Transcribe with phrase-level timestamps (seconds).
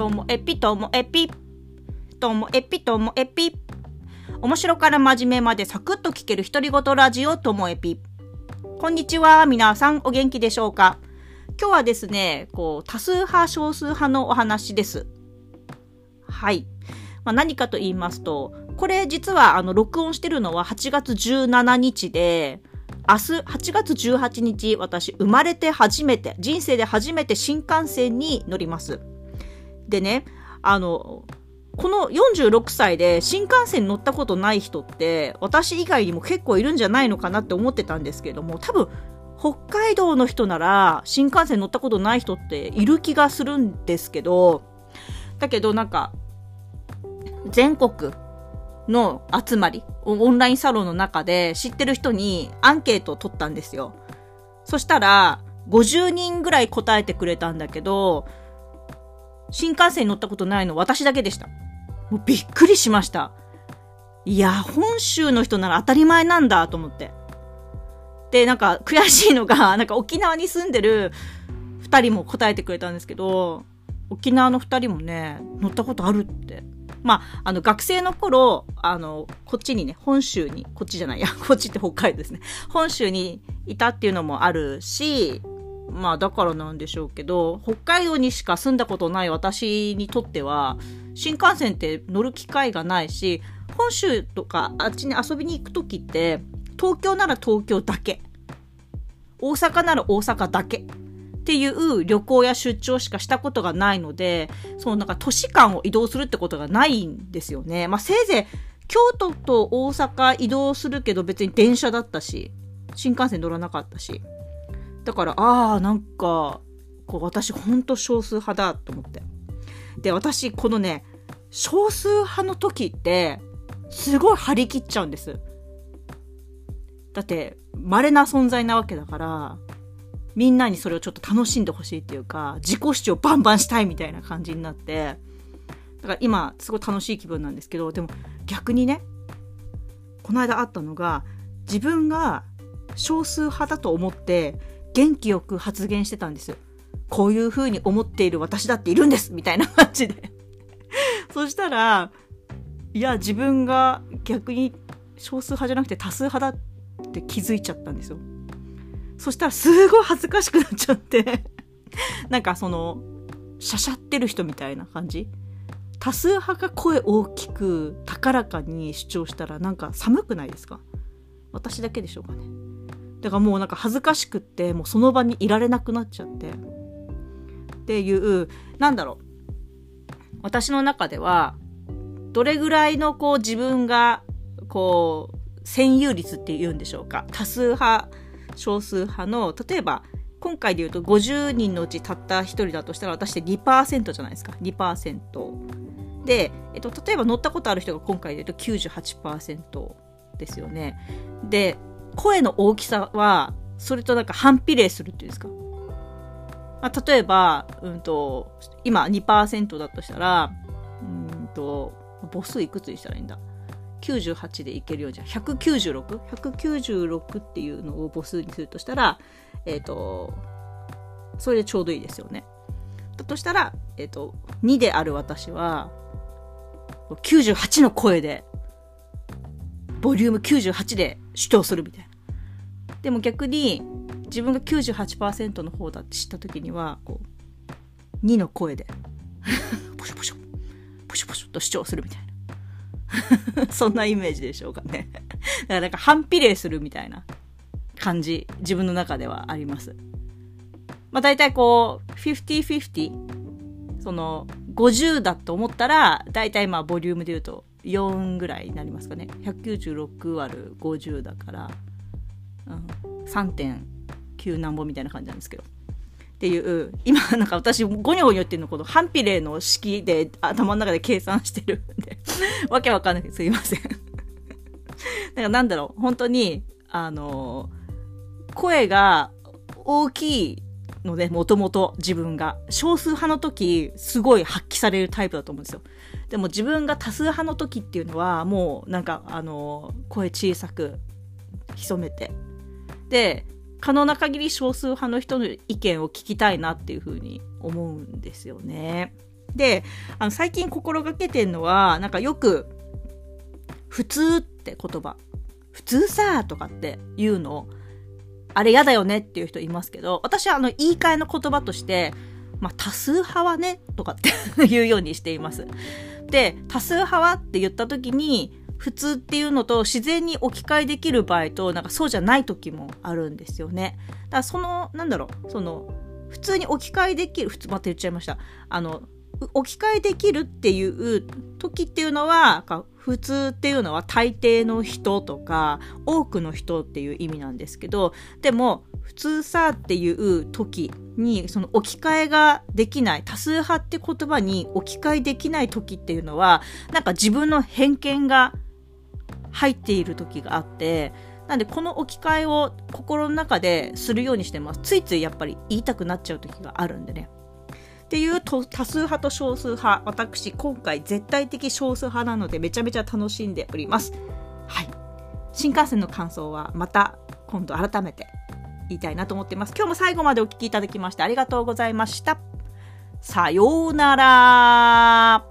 [0.00, 1.30] ともえぴともえぴ。
[2.18, 3.54] ともえぴともえぴ。
[4.40, 8.00] 面白から真面目までサクッと聞ける独り言ラジオともえぴ。
[8.78, 9.44] こんにちは。
[9.44, 10.96] 皆さんお元気でしょうか？
[11.60, 15.06] 今日はですね、こう、多数派、少数派のお話です。
[16.26, 16.66] はい。
[17.26, 22.62] まあ、何かと言いますと、これ実はあの、録音してるのは8月17日で、
[23.06, 28.98] 明日8月18日、私、生まれて初めて、人生で初めて新幹線に乗ります。
[29.90, 30.24] でね、
[30.62, 31.24] あの、
[31.76, 38.88] この46歳で新幹線乗ったことない人って、私以外にも結構いるんじゃないのかなって思ってたんですけども、多分、
[39.38, 44.62] 北海道の人なら、新幹線乗ったことない人っている気がするんですけど、
[45.38, 46.12] だけどなんか、
[47.48, 48.12] 全国
[48.88, 53.94] の集まり、オンラインサロンの中で知ってる人にアンケートを取ったんですよ。
[54.64, 58.26] そしたら、50人ぐらい答えてくれたんだけど、
[59.50, 61.48] 新幹線に乗ったことないの私だけでした。
[62.10, 63.32] もうびっくりしました。
[64.24, 67.12] いや、本州の人なら当たり前なんだと思って。
[68.30, 71.12] で、なんか悔しいのが、 なんか沖縄に住んでる
[71.80, 73.64] 二人も答えてくれたんですけど、
[74.10, 76.62] 沖縄の二人もね、乗ったことあるって
[77.02, 82.40] まあ、あの、学生の頃、あの、こっちにね、本州に、こっちじゃないや、こっちって北海道ですね。
[82.68, 85.40] 本州にいたっていうのもあるし、
[85.90, 90.78] まあ、だからなんでしょうけど、北海道にしか住んだことない私にとっては、
[91.14, 93.42] 新幹線って乗る機会がないし、
[93.76, 96.42] 本州とかあっちに遊びに行く時って、
[96.78, 98.20] 東京なら東京だけ。
[99.38, 100.78] 大阪なら大阪だけ。
[100.78, 107.88] っていう旅行や出張しかしたことがないので、そのなんか都市間を移動するってことがないんですよね。
[107.88, 112.52] まあ、せいぜい京都と大阪移動するけど別に電車だったし、
[112.94, 114.20] 新幹線乗らなかったし。
[115.10, 116.60] だから、ああ、なんか、
[117.08, 119.24] こう私ほんと少数派だと思って。
[120.00, 121.04] で、私このね、
[121.50, 123.40] 少数派の時って、
[123.90, 125.40] すごい張り切っちゃうんです。
[127.12, 129.58] だって、稀な存在なわけだから、
[130.36, 135.16] みんなにそれをちょっと楽しんでほしいっていうか、自己主張バンバンしたいみたいな感じになって、
[136.02, 138.06] だから今、すごい楽しい気分なんですけど、でも
[138.46, 139.02] 逆にね、
[140.22, 141.24] この間あったのが、
[141.62, 142.44] 自分が
[142.94, 146.56] 少数派だと思って、元気よく発言してたんです。
[147.08, 150.32] こういう風に思っている私だっているんですみたいな感じで
[151.34, 152.12] そしたら、
[152.94, 154.72] いや、自分が逆に
[155.16, 156.58] 少数派じゃなくて多数派だ
[157.08, 158.18] って気づいちゃったんですよ。
[159.18, 161.44] そしたらすごい恥ずかしくなっちゃって
[162.30, 163.02] なんかその、
[163.58, 165.28] しゃしゃってる人みたいな感じ
[165.98, 170.80] 多数派が声大きく高らかに主張したらなんか寒くないですか？
[171.52, 172.44] 私だけでしょうかね。
[173.20, 176.54] だからもうなんか恥ずかしくってもうその場にいられなくなっちゃってっ
[177.86, 178.48] ていう
[178.78, 179.24] なんだろう
[180.42, 181.56] 私の中では
[182.32, 184.22] どれぐらいのこう自分が
[184.68, 188.08] こう占有率っていうんでしょうか多数派
[188.56, 190.02] 少数派の、例えば、
[190.40, 194.52] 今回で言うと50人のうちたった1人だとしたら私って2%じゃないですか。
[194.62, 196.24] 2%。
[196.24, 199.94] で、えっと、例えば乗ったことある人が今回で言うと98%
[200.38, 200.98] ですよね。
[201.50, 201.76] で、
[202.16, 205.48] 声の大きさは、それとなんか反比例するっていうんですか？
[206.82, 208.50] まあ、例えば、うんと、
[208.84, 210.50] 今2%だとしたら、
[211.02, 211.92] うんと、
[212.32, 213.38] 母数いくつにしたらいいんだ
[214.00, 219.18] ？98でいけるようじゃ 196?196 っていうのを母数にするとしたら、
[219.66, 220.32] えっ、ー、と、
[221.38, 222.44] それでちょうどいいですよね。
[223.18, 225.90] だとしたら、えっ、ー、と、2である私は、
[227.22, 228.44] 98の声で、
[230.00, 232.10] ボリューム98で主張するみたいな。
[233.02, 233.82] でも逆に、
[234.26, 237.20] 自分が98%の方だって知った時には、こ
[238.22, 238.86] う、2の声で、
[239.96, 240.36] ポシュポシュ、
[241.08, 242.30] ポシュポシュと主張するみたいな。
[243.72, 245.08] そんなイメージでしょうかね。
[245.12, 245.26] だか
[245.68, 247.24] らなんか反比例するみたいな
[247.98, 249.96] 感じ、自分の中ではあります。
[251.10, 259.28] まあ大体こう、50-50、その、50だと思ったら、大体まあボリュームで言うと4ぐらいになりますかね。
[259.42, 261.70] 196割る50だから、
[262.66, 265.62] うん、3.9何本みたいな感じなんですけど。
[265.62, 265.66] っ
[266.40, 272.16] ていう、今なんか私ゴニョゴニョっていうのこの反比例の式で頭の中で計算してるんで
[272.70, 273.98] わけわかんないですいません だか
[275.34, 277.68] らなんだろう、本当に、あの、
[278.54, 279.30] 声が
[279.84, 280.62] 大きい
[281.04, 282.58] ので、もともと自分が。
[282.68, 285.80] 少数派の時、すごい発揮されるタイプだと思うんですよ。
[286.28, 290.98] でも自分が多数派の時っていうのは、もうなんか、あの、声小さく
[291.76, 292.30] 潜めて。
[293.08, 293.46] で、
[293.80, 299.14] 可能な限り少数派の人の意見を聞きたいなっていうふうに思うんですよね。
[299.56, 299.84] で、
[300.18, 302.66] あの、最近心がけてんのは、なんかよく、
[303.88, 305.16] 普通って言葉、
[305.72, 307.68] 普通さとかって言うのを、
[308.54, 312.12] あれ嫌だよねっていう人いますけど、私はあの、言い換えの言葉として、
[312.60, 315.66] まあ、多数派はね、とかって言うようにしています。
[316.26, 323.98] で、多数派はって言った時に、普通っていうのと自然に置き換えできる場合と、なんかそうじゃない時もあるんですよね。
[324.08, 325.92] だからその、なんだろう、その、
[326.30, 328.38] 普通に置き換えできる、普通、また言っちゃいました。
[328.68, 329.02] あの、
[329.54, 331.26] 置き換えできるっていう
[331.58, 332.64] 時っていうのは、
[332.96, 346.62] 普通っていうのは大抵の人とか多くの人っていう意味なんですけど、でも普通さっていう時にその置き換えができない、多数派って言葉に置き換えできない時っていうのは、
[346.92, 348.52] なんか自分の偏見が
[349.50, 351.12] 入っている時があって、
[351.48, 354.80] なんでこの置き換えを心の中でするようにしてます。
[354.82, 357.28] ついついやっぱり言いたくなっちゃう時があるんでね。
[358.10, 364.12] っていう多数派と少数派、私今回絶対的少数派なのでめちゃめちゃ楽しんでおります。
[364.66, 364.88] はい。
[365.52, 367.14] 新幹線の感想はまた
[367.46, 368.26] 今度改めて
[368.88, 369.74] 言いたいなと思っています。
[369.76, 372.38] 今日も最後までお聴きいただきましてありがとうございました。
[373.20, 375.49] さようなら。